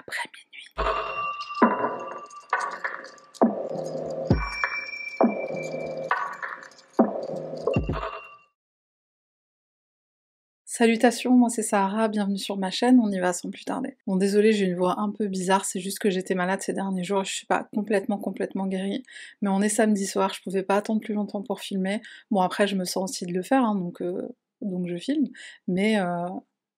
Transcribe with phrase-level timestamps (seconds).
[0.00, 0.64] Après minuit.
[10.66, 13.96] Salutations, moi c'est Sahara, bienvenue sur ma chaîne, on y va sans plus tarder.
[14.08, 17.04] Bon désolé, j'ai une voix un peu bizarre, c'est juste que j'étais malade ces derniers
[17.04, 19.04] jours, je suis pas complètement complètement guérie,
[19.40, 22.02] mais on est samedi soir, je pouvais pas attendre plus longtemps pour filmer.
[22.32, 24.28] Bon après je me sens aussi de le faire, hein, donc, euh,
[24.62, 25.28] donc je filme,
[25.68, 26.26] mais euh,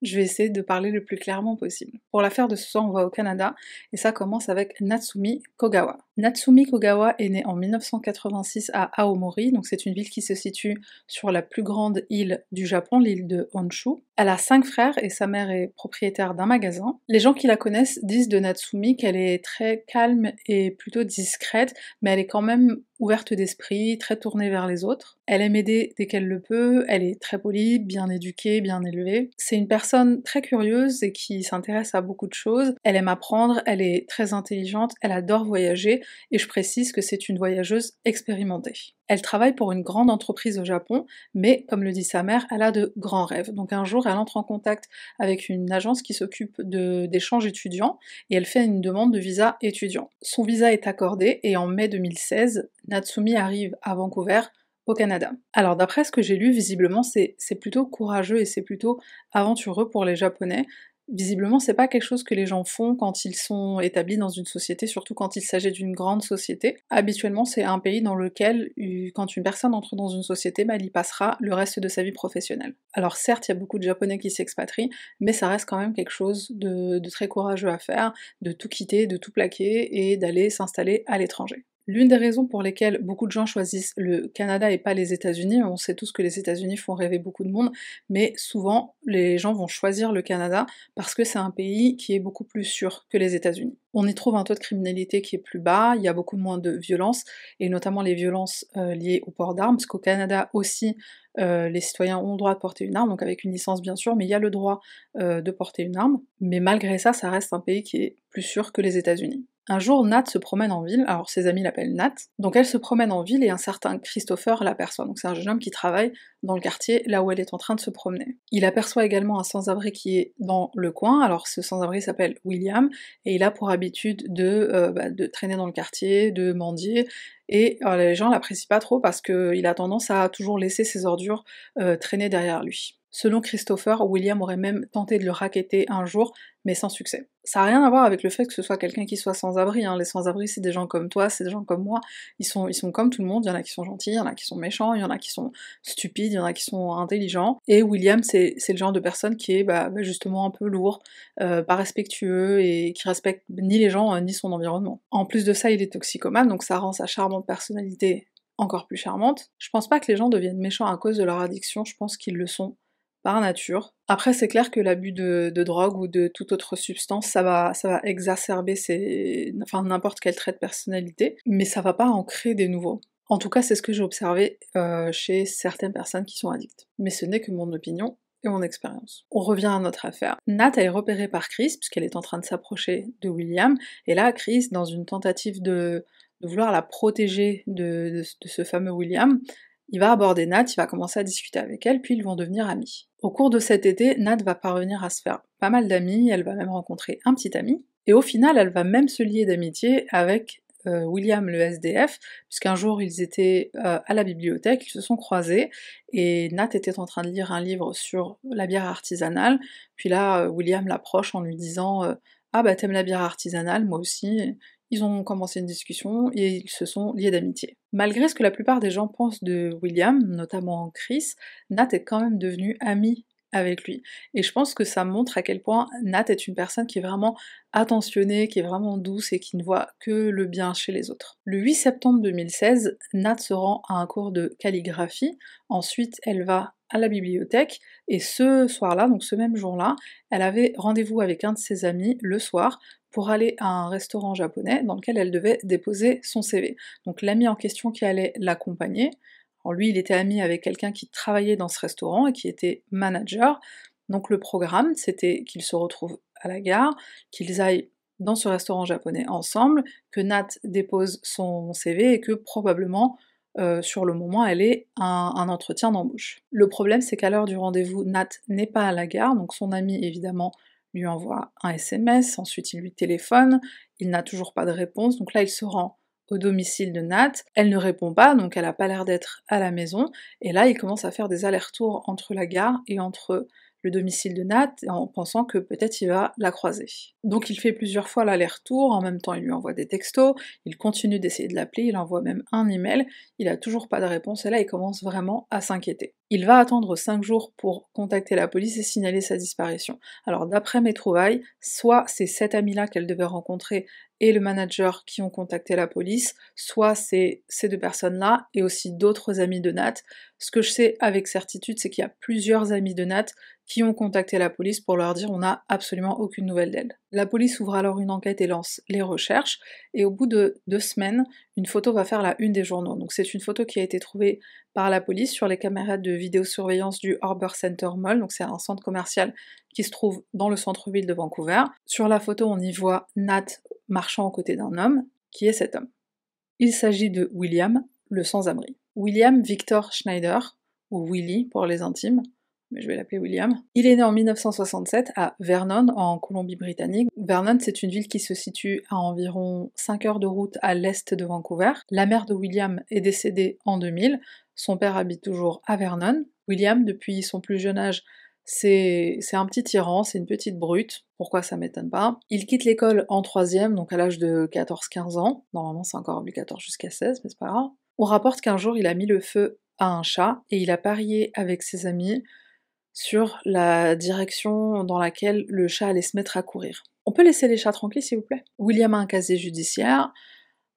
[0.02, 1.98] je vais essayer de parler le plus clairement possible.
[2.10, 3.54] Pour l'affaire de ce soir, on va au Canada,
[3.92, 6.05] et ça commence avec Natsumi Kogawa.
[6.18, 10.80] Natsumi Kogawa est né en 1986 à Aomori, donc c'est une ville qui se situe
[11.06, 13.90] sur la plus grande île du Japon, l'île de Honshu.
[14.16, 16.98] Elle a cinq frères et sa mère est propriétaire d'un magasin.
[17.08, 21.74] Les gens qui la connaissent disent de Natsumi qu'elle est très calme et plutôt discrète,
[22.00, 25.18] mais elle est quand même ouverte d'esprit, très tournée vers les autres.
[25.26, 29.30] Elle aime aider dès qu'elle le peut, elle est très polie, bien éduquée, bien élevée.
[29.36, 32.74] C'est une personne très curieuse et qui s'intéresse à beaucoup de choses.
[32.84, 37.28] Elle aime apprendre, elle est très intelligente, elle adore voyager et je précise que c'est
[37.28, 38.94] une voyageuse expérimentée.
[39.08, 42.62] Elle travaille pour une grande entreprise au Japon, mais comme le dit sa mère, elle
[42.62, 43.52] a de grands rêves.
[43.52, 47.98] Donc un jour, elle entre en contact avec une agence qui s'occupe d'échanges étudiants
[48.30, 50.10] et elle fait une demande de visa étudiant.
[50.22, 54.40] Son visa est accordé et en mai 2016, Natsumi arrive à Vancouver
[54.86, 55.32] au Canada.
[55.52, 59.00] Alors d'après ce que j'ai lu, visiblement c'est plutôt courageux et c'est plutôt
[59.32, 60.66] aventureux pour les Japonais
[61.08, 64.44] visiblement, c'est pas quelque chose que les gens font quand ils sont établis dans une
[64.44, 66.78] société, surtout quand il s'agit d'une grande société.
[66.90, 68.70] Habituellement, c'est un pays dans lequel,
[69.14, 72.02] quand une personne entre dans une société, bah, elle y passera le reste de sa
[72.02, 72.74] vie professionnelle.
[72.92, 74.90] Alors certes, il y a beaucoup de Japonais qui s'expatrient,
[75.20, 79.06] mais ça reste quand même quelque chose de très courageux à faire, de tout quitter,
[79.06, 81.64] de tout plaquer et d'aller s'installer à l'étranger.
[81.88, 85.62] L'une des raisons pour lesquelles beaucoup de gens choisissent le Canada et pas les États-Unis,
[85.62, 87.70] on sait tous que les États-Unis font rêver beaucoup de monde,
[88.08, 92.18] mais souvent les gens vont choisir le Canada parce que c'est un pays qui est
[92.18, 93.78] beaucoup plus sûr que les États-Unis.
[93.94, 96.36] On y trouve un taux de criminalité qui est plus bas, il y a beaucoup
[96.36, 97.24] moins de violences,
[97.60, 100.96] et notamment les violences euh, liées au port d'armes, parce qu'au Canada aussi,
[101.38, 103.96] euh, les citoyens ont le droit de porter une arme, donc avec une licence bien
[103.96, 104.80] sûr, mais il y a le droit
[105.18, 106.20] euh, de porter une arme.
[106.40, 109.46] Mais malgré ça, ça reste un pays qui est plus sûr que les États-Unis.
[109.68, 112.76] Un jour, Nat se promène en ville, alors ses amis l'appellent Nat, donc elle se
[112.76, 116.12] promène en ville et un certain Christopher l'aperçoit, donc c'est un jeune homme qui travaille
[116.44, 118.38] dans le quartier là où elle est en train de se promener.
[118.52, 122.88] Il aperçoit également un sans-abri qui est dans le coin, alors ce sans-abri s'appelle William,
[123.24, 127.08] et il a pour habitude de, euh, bah, traîner dans le quartier, de mendier,
[127.48, 131.06] et euh, les gens l'apprécient pas trop parce qu'il a tendance à toujours laisser ses
[131.06, 131.44] ordures
[131.80, 132.98] euh, traîner derrière lui.
[133.18, 136.34] Selon Christopher, William aurait même tenté de le raqueter un jour,
[136.66, 137.30] mais sans succès.
[137.44, 139.86] Ça n'a rien à voir avec le fait que ce soit quelqu'un qui soit sans-abri,
[139.86, 139.96] hein.
[139.96, 142.02] les sans-abri c'est des gens comme toi, c'est des gens comme moi,
[142.38, 144.10] ils sont, ils sont comme tout le monde, il y en a qui sont gentils,
[144.10, 145.50] il y en a qui sont méchants, il y en a qui sont
[145.80, 149.38] stupides, il y en a qui sont intelligents, et William c'est le genre de personne
[149.38, 151.02] qui est bah, bah, justement un peu lourd,
[151.40, 155.00] euh, pas respectueux, et qui respecte ni les gens euh, ni son environnement.
[155.10, 158.28] En plus de ça, il est toxicomane, donc ça rend sa charmante personnalité
[158.58, 159.48] encore plus charmante.
[159.56, 162.18] Je pense pas que les gens deviennent méchants à cause de leur addiction, je pense
[162.18, 162.76] qu'ils le sont
[163.34, 163.94] nature.
[164.08, 167.88] Après, c'est clair que l'abus de, drogue ou de toute autre substance, ça va, ça
[167.88, 168.74] va exacerber
[169.62, 173.00] enfin, n'importe quel trait de personnalité, mais ça va pas en créer des nouveaux.
[173.28, 176.86] En tout cas, c'est ce que j'ai observé euh, chez certaines personnes qui sont addictes.
[176.98, 179.26] Mais ce n'est que mon opinion et mon expérience.
[179.32, 180.36] On revient à notre affaire.
[180.46, 183.76] Nat est repérée par Chris, puisqu'elle est en train de s'approcher de William,
[184.06, 186.04] et là, Chris, dans une tentative de,
[186.42, 189.40] vouloir la protéger de, ce fameux William,
[189.88, 192.68] il va aborder Nat, il va commencer à discuter avec elle, puis ils vont devenir
[192.68, 193.08] amis.
[193.22, 196.42] Au cours de cet été, Nat va parvenir à se faire pas mal d'amis, elle
[196.42, 200.06] va même rencontrer un petit ami, et au final, elle va même se lier d'amitié
[200.10, 205.00] avec euh, William le SDF, puisqu'un jour ils étaient euh, à la bibliothèque, ils se
[205.00, 205.70] sont croisés,
[206.12, 209.58] et Nat était en train de lire un livre sur la bière artisanale,
[209.96, 212.02] puis là, euh, William l'approche en lui disant
[212.52, 214.56] Ah bah t'aimes la bière artisanale, moi aussi,
[214.90, 217.76] ils ont commencé une discussion et ils se sont liés d'amitié.
[217.92, 221.34] Malgré ce que la plupart des gens pensent de William, notamment Chris,
[221.70, 224.02] Nat est quand même devenu ami avec lui.
[224.34, 227.02] Et je pense que ça montre à quel point Nat est une personne qui est
[227.02, 227.36] vraiment
[227.72, 231.38] attentionnée, qui est vraiment douce et qui ne voit que le bien chez les autres.
[231.44, 235.38] Le 8 septembre 2016, Nat se rend à un cours de calligraphie.
[235.68, 239.96] Ensuite, elle va à la bibliothèque et ce soir-là, donc ce même jour-là,
[240.30, 242.78] elle avait rendez-vous avec un de ses amis le soir
[243.10, 246.76] pour aller à un restaurant japonais dans lequel elle devait déposer son CV.
[247.06, 249.10] Donc l'ami en question qui allait l'accompagner,
[249.68, 253.60] lui il était ami avec quelqu'un qui travaillait dans ce restaurant et qui était manager,
[254.08, 256.94] donc le programme c'était qu'ils se retrouvent à la gare,
[257.30, 263.18] qu'ils aillent dans ce restaurant japonais ensemble, que Nat dépose son CV et que probablement
[263.58, 266.42] euh, sur le moment elle ait un, un entretien d'embauche.
[266.50, 269.72] Le problème c'est qu'à l'heure du rendez-vous, Nat n'est pas à la gare, donc son
[269.72, 270.52] ami évidemment
[270.94, 273.60] lui envoie un SMS, ensuite il lui téléphone,
[273.98, 275.98] il n'a toujours pas de réponse, donc là il se rend
[276.30, 279.60] au domicile de Nat, elle ne répond pas, donc elle n'a pas l'air d'être à
[279.60, 280.10] la maison,
[280.40, 283.46] et là il commence à faire des allers-retours entre la gare et entre
[283.86, 286.86] le domicile de Nat en pensant que peut-être il va la croiser.
[287.22, 290.34] Donc il fait plusieurs fois l'aller-retour, en même temps il lui envoie des textos,
[290.64, 293.06] il continue d'essayer de l'appeler, il envoie même un email,
[293.38, 296.14] il a toujours pas de réponse et là il commence vraiment à s'inquiéter.
[296.30, 300.00] Il va attendre 5 jours pour contacter la police et signaler sa disparition.
[300.26, 303.86] Alors d'après mes trouvailles, soit c'est cet ami-là qu'elle devait rencontrer
[304.20, 308.92] et le manager qui ont contacté la police, soit c'est ces deux personnes-là et aussi
[308.92, 309.94] d'autres amis de Nat.
[310.38, 313.26] Ce que je sais avec certitude, c'est qu'il y a plusieurs amis de Nat
[313.66, 316.98] qui ont contacté la police pour leur dire on n'a absolument aucune nouvelle d'elle.
[317.10, 319.58] La police ouvre alors une enquête et lance les recherches,
[319.92, 321.24] et au bout de deux semaines,
[321.56, 322.96] une photo va faire la une des journaux.
[322.96, 324.38] Donc c'est une photo qui a été trouvée
[324.72, 328.58] par la police sur les caméras de vidéosurveillance du Harbour Center Mall, donc c'est un
[328.58, 329.34] centre commercial
[329.74, 331.64] qui se trouve dans le centre-ville de Vancouver.
[331.86, 333.46] Sur la photo, on y voit Nat
[333.88, 335.88] marchant aux côtés d'un homme, qui est cet homme?
[336.58, 338.76] Il s'agit de William, le sans-abri.
[338.94, 340.56] William Victor Schneider,
[340.90, 342.22] ou Willy pour les intimes,
[342.70, 343.54] mais je vais l'appeler William.
[343.74, 347.08] Il est né en 1967 à Vernon, en Colombie-Britannique.
[347.16, 351.14] Vernon, c'est une ville qui se situe à environ 5 heures de route à l'est
[351.14, 351.72] de Vancouver.
[351.90, 354.20] La mère de William est décédée en 2000.
[354.54, 356.24] Son père habite toujours à Vernon.
[356.48, 358.04] William, depuis son plus jeune âge,
[358.48, 362.20] c'est un petit tyran, c'est une petite brute, pourquoi ça m'étonne pas?
[362.30, 365.44] Il quitte l'école en troisième, donc à l'âge de 14-15 ans.
[365.52, 367.70] Normalement c'est encore obligatoire jusqu'à 16, mais c'est pas grave.
[367.98, 370.78] On rapporte qu'un jour il a mis le feu à un chat et il a
[370.78, 372.22] parié avec ses amis
[372.96, 376.82] sur la direction dans laquelle le chat allait se mettre à courir.
[377.04, 378.42] On peut laisser les chats tranquilles s'il vous plaît?
[378.58, 380.14] William a un casier judiciaire,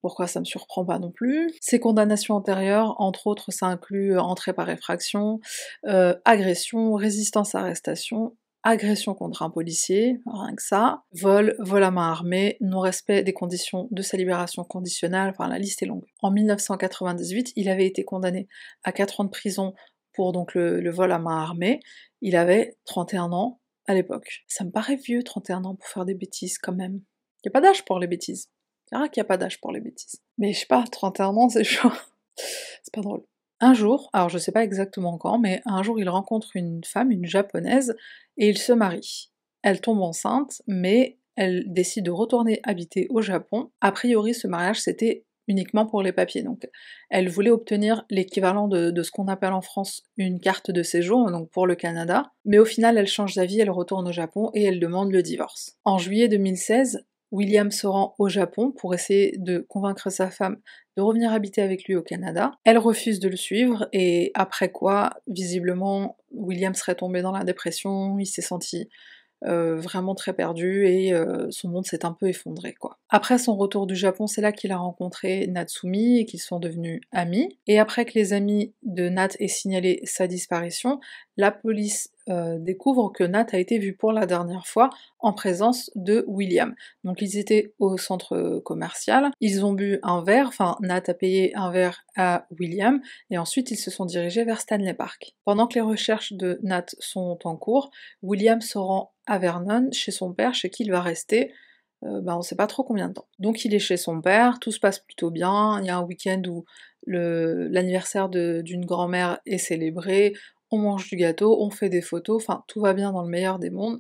[0.02, 1.50] pourquoi ça me surprend pas non plus?
[1.62, 5.40] Ses condamnations antérieures, entre autres, ça inclut entrée par effraction,
[5.88, 11.92] euh, agression, résistance à arrestation, agression contre un policier, rien que ça, vol, vol à
[11.92, 16.06] main armée, non-respect des conditions de sa libération conditionnelle, enfin la liste est longue.
[16.22, 18.50] En 1998, il avait été condamné
[18.84, 19.74] à 4 ans de prison
[20.14, 21.80] pour donc le vol à main armée.
[22.22, 24.44] Il avait 31 ans à l'époque.
[24.48, 27.02] Ça me paraît vieux, 31 ans, pour faire des bêtises quand même.
[27.46, 28.50] Y a pas d'âge pour les bêtises.
[28.86, 30.22] C'est vrai qu'il n'y a pas d'âge pour les bêtises.
[30.38, 31.92] Mais je sais pas, 31 ans, c'est chaud.
[32.36, 33.24] c'est pas drôle.
[33.62, 37.12] Un jour, alors je sais pas exactement quand, mais un jour il rencontre une femme,
[37.12, 37.96] une japonaise,
[38.38, 39.32] et il se marie.
[39.64, 43.72] Elle tombe enceinte, mais elle décide de retourner habiter au Japon.
[43.82, 46.44] A priori, ce mariage c'était uniquement pour les papiers.
[46.44, 46.70] Donc,
[47.10, 51.30] elle voulait obtenir l'équivalent de, de, ce qu'on appelle en France une carte de séjour,
[51.30, 52.32] donc pour le Canada.
[52.46, 55.78] Mais au final, elle change d'avis, elle retourne au Japon et elle demande le divorce.
[55.84, 60.58] En juillet 2016, William se rend au Japon pour essayer de convaincre sa femme
[60.98, 62.52] de revenir habiter avec lui au Canada.
[62.64, 68.18] Elle refuse de le suivre et après quoi, visiblement, William serait tombé dans la dépression,
[68.18, 68.90] il s'est senti
[69.46, 73.00] euh, vraiment très perdu et euh, son monde s'est un peu effondré quoi.
[73.08, 77.00] Après son retour du Japon, c'est là qu'il a rencontré Natsumi et qu'ils sont devenus
[77.14, 77.58] amis.
[77.66, 81.00] Et après que les amis de Nat aient signalé sa disparition,
[81.38, 84.90] la police euh, découvre que Nat a été vu pour la dernière fois
[85.20, 86.76] en présence de William.
[87.06, 91.56] Donc ils étaient au centre commercial, ils ont bu un verre, enfin Nat a payé
[91.56, 93.02] un verre à William,
[93.32, 95.34] et ensuite ils se sont dirigés vers Stanley Park.
[95.46, 97.90] Pendant que les recherches de Nat sont en cours,
[98.22, 101.54] William se rend à Vernon, chez son père, chez qui il va rester
[102.04, 103.28] euh, bah, on sait pas trop combien de temps.
[103.40, 106.04] Donc il est chez son père, tout se passe plutôt bien, il y a un
[106.04, 106.66] week-end où
[107.06, 110.34] l'anniversaire d'une grand-mère est célébré,
[110.72, 113.60] on mange du gâteau, on fait des photos, enfin tout va bien dans le meilleur
[113.60, 114.00] des mondes.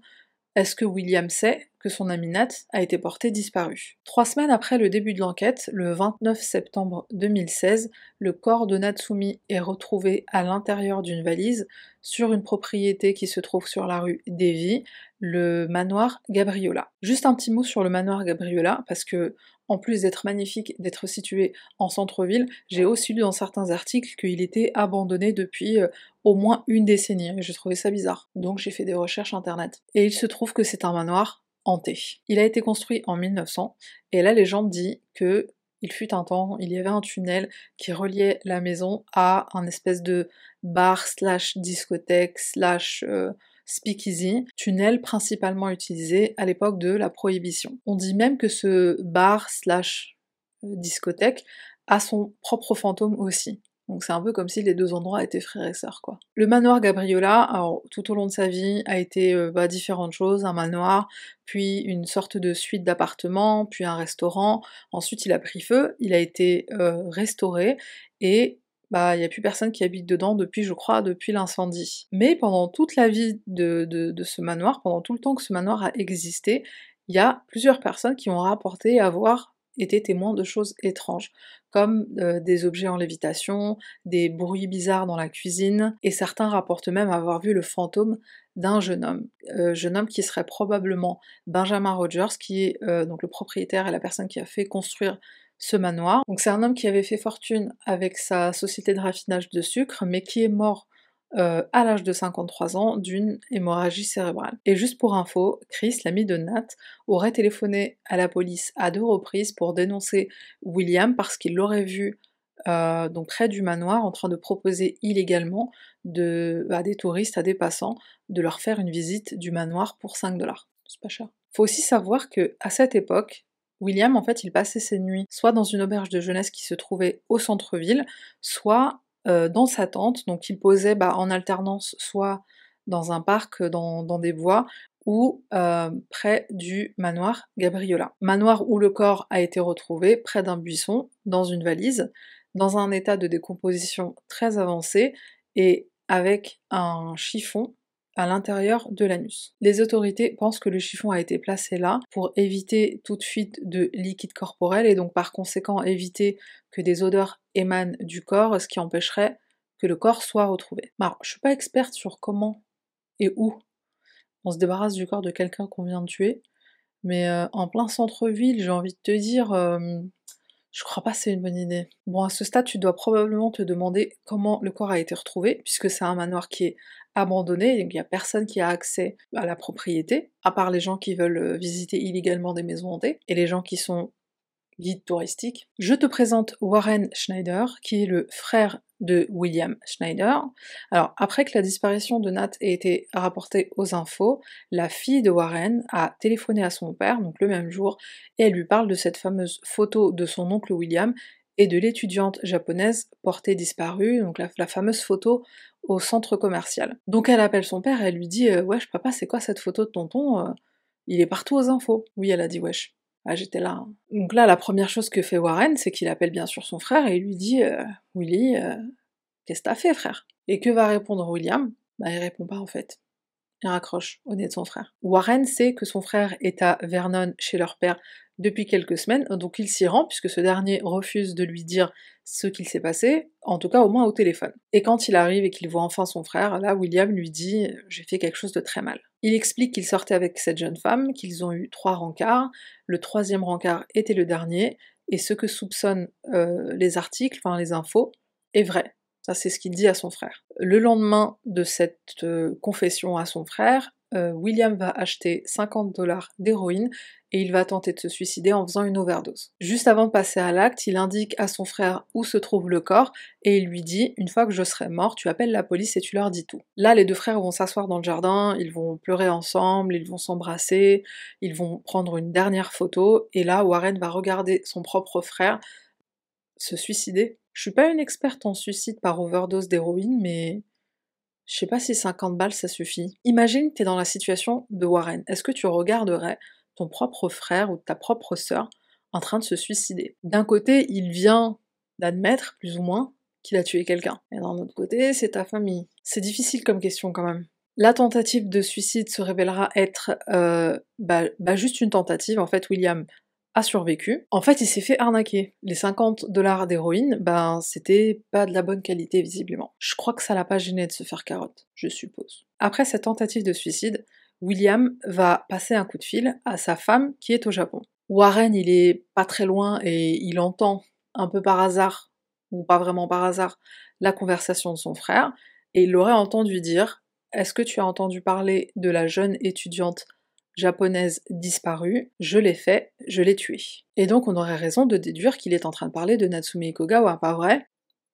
[0.55, 3.97] Est-ce que William sait que son ami Nat a été porté disparu?
[4.03, 9.39] Trois semaines après le début de l'enquête, le 29 septembre 2016, le corps de Natsumi
[9.47, 11.67] est retrouvé à l'intérieur d'une valise
[12.01, 14.83] sur une propriété qui se trouve sur la rue Davy,
[15.19, 16.89] le manoir Gabriola.
[17.03, 19.35] Juste un petit mot sur le manoir Gabriola, parce que
[19.69, 24.41] en plus d'être magnifique, d'être situé en centre-ville, j'ai aussi lu dans certains articles qu'il
[24.41, 25.87] était abandonné depuis euh,
[26.23, 28.29] au moins une décennie, et j'ai trouvé ça bizarre.
[28.35, 29.81] Donc j'ai fait des recherches internet.
[29.93, 31.97] Et il se trouve que c'est un manoir hanté.
[32.27, 33.75] Il a été construit en 1900,
[34.11, 35.47] et la légende dit que
[35.81, 39.65] il fut un temps, il y avait un tunnel qui reliait la maison à un
[39.65, 40.27] espèce de
[40.61, 43.31] bar slash discothèque slash euh,
[43.69, 47.77] speakeasy, tunnel principalement utilisé à l'époque de la prohibition.
[47.85, 50.17] On dit même que ce bar slash
[50.63, 51.45] euh, discothèque
[51.87, 53.61] a son propre fantôme aussi.
[53.87, 56.19] Donc c'est un peu comme si les deux endroits étaient frères et sœurs quoi.
[56.35, 57.49] Le manoir Gabriola,
[57.89, 61.07] tout au long de sa vie, a été euh, bah, différentes choses, un manoir,
[61.45, 64.61] puis une sorte de suite d'appartements, puis un restaurant.
[64.91, 67.77] Ensuite il a pris feu, il a été euh, restauré
[68.21, 68.59] et
[68.91, 72.07] bah il n'y a plus personne qui habite dedans depuis, je crois, depuis l'incendie.
[72.11, 75.83] Mais pendant toute la vie de, ce manoir, pendant tout le temps que ce manoir
[75.83, 76.63] a existé,
[77.07, 81.31] il y a plusieurs personnes qui ont rapporté avoir été témoins de choses étranges,
[81.71, 86.89] comme euh, des objets en lévitation, des bruits bizarres dans la cuisine, et certains rapportent
[86.89, 88.17] même avoir vu le fantôme
[88.55, 89.27] d'un jeune homme,
[89.57, 93.91] euh, jeune homme qui serait probablement Benjamin Rogers, qui est euh, donc le propriétaire et
[93.91, 95.17] la personne qui a fait construire
[95.59, 96.23] ce manoir.
[96.37, 100.21] C'est un homme qui avait fait fortune avec sa société de raffinage de sucre, mais
[100.21, 100.87] qui est mort
[101.37, 104.57] euh, à l'âge de 53 ans d'une hémorragie cérébrale.
[104.65, 106.65] Et juste pour info, Chris, l'ami de Nat,
[107.05, 110.29] aurait téléphoné à la police à deux reprises pour dénoncer
[110.63, 112.19] William parce qu'il l'aurait vu
[112.67, 115.71] euh, donc près du manoir en train de proposer illégalement
[116.07, 117.95] à des touristes, à des passants,
[118.29, 120.67] de leur faire une visite du manoir pour 5 dollars.
[120.87, 121.27] C'est pas cher.
[121.51, 123.45] Faut aussi savoir que à cette époque,
[123.79, 126.73] William, en fait, il passait ses nuits soit dans une auberge de jeunesse qui se
[126.73, 128.05] trouvait au centre-ville,
[128.41, 132.43] soit euh, dans sa tente, donc il posait bah, en alternance soit
[132.87, 134.65] dans un parc, euh, dans, des bois,
[135.05, 138.13] ou euh, près du manoir Gabriola.
[138.21, 142.11] Manoir où le corps a été retrouvé près d'un buisson, dans une valise,
[142.55, 145.13] dans un état de décomposition très avancé
[145.55, 147.75] et avec un chiffon
[148.19, 149.55] à l'intérieur de l'anus.
[149.61, 153.89] Les autorités pensent que le chiffon a été placé là pour éviter toute fuite de
[153.93, 156.37] liquide corporel et donc par conséquent éviter
[156.69, 159.39] que des odeurs émanent du corps, ce qui empêcherait
[159.77, 160.91] que le corps soit retrouvé.
[160.99, 162.61] Alors, je suis pas experte sur comment
[163.21, 163.57] et où
[164.43, 166.43] on se débarrasse du corps de quelqu'un qu'on vient de tuer,
[167.03, 169.79] mais euh, en plein centre-ville, j'ai envie de te dire, euh,
[170.71, 171.89] je crois pas que c'est une bonne idée.
[172.05, 175.61] Bon, à ce stade, tu dois probablement te demander comment le corps a été retrouvé,
[175.63, 176.75] puisque c'est un manoir qui est
[177.15, 180.79] abandonné, donc il n'y a personne qui a accès à la propriété, à part les
[180.79, 184.11] gens qui veulent euh, visiter illégalement des maisons hantées, et les gens qui sont
[184.79, 185.69] guide touristique.
[185.77, 190.43] Je te présente Warren Schneider, qui est le frère de William Schneider.
[190.91, 195.29] Alors, après que la disparition de Nat ait été rapportée aux infos, la fille de
[195.29, 197.97] Warren a téléphoné à son père, donc le même jour,
[198.37, 201.13] et elle lui parle de cette fameuse photo de son oncle William
[201.57, 205.43] et de l'étudiante japonaise portée disparue, donc la, fameuse photo
[205.83, 206.97] au centre commercial.
[207.07, 209.59] Donc elle appelle son père et elle lui dit euh, Wesh, papa, c'est quoi cette
[209.59, 210.51] photo de tonton euh,
[211.07, 212.05] Il est partout aux infos.
[212.15, 212.95] Oui, elle a dit Wesh.
[213.25, 213.71] Ah, j'étais là.
[213.71, 213.93] Hein.
[214.11, 217.07] Donc là, la première chose que fait Warren, c'est qu'il appelle bien sûr son frère
[217.07, 217.83] et il lui dit euh,
[218.15, 218.75] Willy, euh,
[219.45, 220.25] qu'est-ce que t'as fait, frère?
[220.47, 221.71] Et que va répondre William?
[221.99, 222.99] Bah, il répond pas en fait.
[223.61, 224.95] Il raccroche au nez de son frère.
[225.01, 227.99] Warren sait que son frère est à Vernon chez leur père
[228.37, 231.91] depuis quelques semaines, donc il s'y rend puisque ce dernier refuse de lui dire
[232.23, 234.53] ce qu'il s'est passé, en tout cas au moins au téléphone.
[234.71, 238.03] Et quand il arrive et qu'il voit enfin son frère, là William lui dit j'ai
[238.03, 239.01] fait quelque chose de très mal.
[239.21, 242.49] Il explique qu'il sortait avec cette jeune femme, qu'ils ont eu trois rencarts,
[242.85, 244.77] le troisième rencard était le dernier,
[245.09, 248.11] et ce que soupçonnent euh, les articles, enfin les infos,
[248.53, 248.95] est vrai.
[249.21, 250.45] Ça c'est ce qu'il dit à son frère.
[250.57, 256.29] Le lendemain de cette euh, confession à son frère, euh, William va acheter 50 dollars
[256.39, 256.89] d'héroïne
[257.31, 259.51] et il va tenter de se suicider en faisant une overdose.
[259.59, 262.81] Juste avant de passer à l'acte, il indique à son frère où se trouve le
[262.81, 263.11] corps
[263.43, 266.01] et il lui dit Une fois que je serai mort, tu appelles la police et
[266.01, 266.61] tu leur dis tout.
[266.75, 270.17] Là, les deux frères vont s'asseoir dans le jardin, ils vont pleurer ensemble, ils vont
[270.17, 271.03] s'embrasser,
[271.41, 275.59] ils vont prendre une dernière photo et là, Warren va regarder son propre frère
[276.57, 277.37] se suicider.
[277.53, 280.61] Je suis pas une experte en suicide par overdose d'héroïne, mais
[281.49, 283.17] je sais pas si 50 balles ça suffit.
[283.25, 285.23] Imagine que t'es dans la situation de Warren.
[285.25, 286.37] Est-ce que tu regarderais
[286.75, 288.69] ton propre frère ou ta propre sœur
[289.13, 290.15] en train de se suicider?
[290.23, 291.57] D'un côté, il vient
[291.97, 294.21] d'admettre, plus ou moins, qu'il a tué quelqu'un.
[294.31, 295.87] Et d'un autre côté, c'est ta famille.
[296.03, 297.47] C'est difficile comme question quand même.
[297.77, 302.37] La tentative de suicide se révélera être euh, bah, bah, juste une tentative.
[302.37, 303.07] En fait, William
[303.55, 304.27] a survécu.
[304.31, 305.55] En fait, il s'est fait arnaquer.
[305.63, 309.73] Les 50 dollars d'héroïne, ben, c'était pas de la bonne qualité, visiblement.
[309.79, 312.45] Je crois que ça l'a pas gêné de se faire carotte, je suppose.
[312.59, 314.05] Après cette tentative de suicide,
[314.41, 317.81] William va passer un coup de fil à sa femme qui est au Japon.
[318.07, 322.11] Warren, il est pas très loin et il entend un peu par hasard,
[322.51, 323.59] ou pas vraiment par hasard,
[323.99, 325.33] la conversation de son frère,
[325.73, 327.03] et il l'aurait entendu dire
[327.33, 330.07] Est-ce que tu as entendu parler de la jeune étudiante
[330.59, 333.61] japonaise disparue, je l'ai fait, je l'ai tuée.
[333.97, 336.63] Et donc on aurait raison de déduire qu'il est en train de parler de Natsume
[336.63, 337.67] Ikogawa, pas vrai?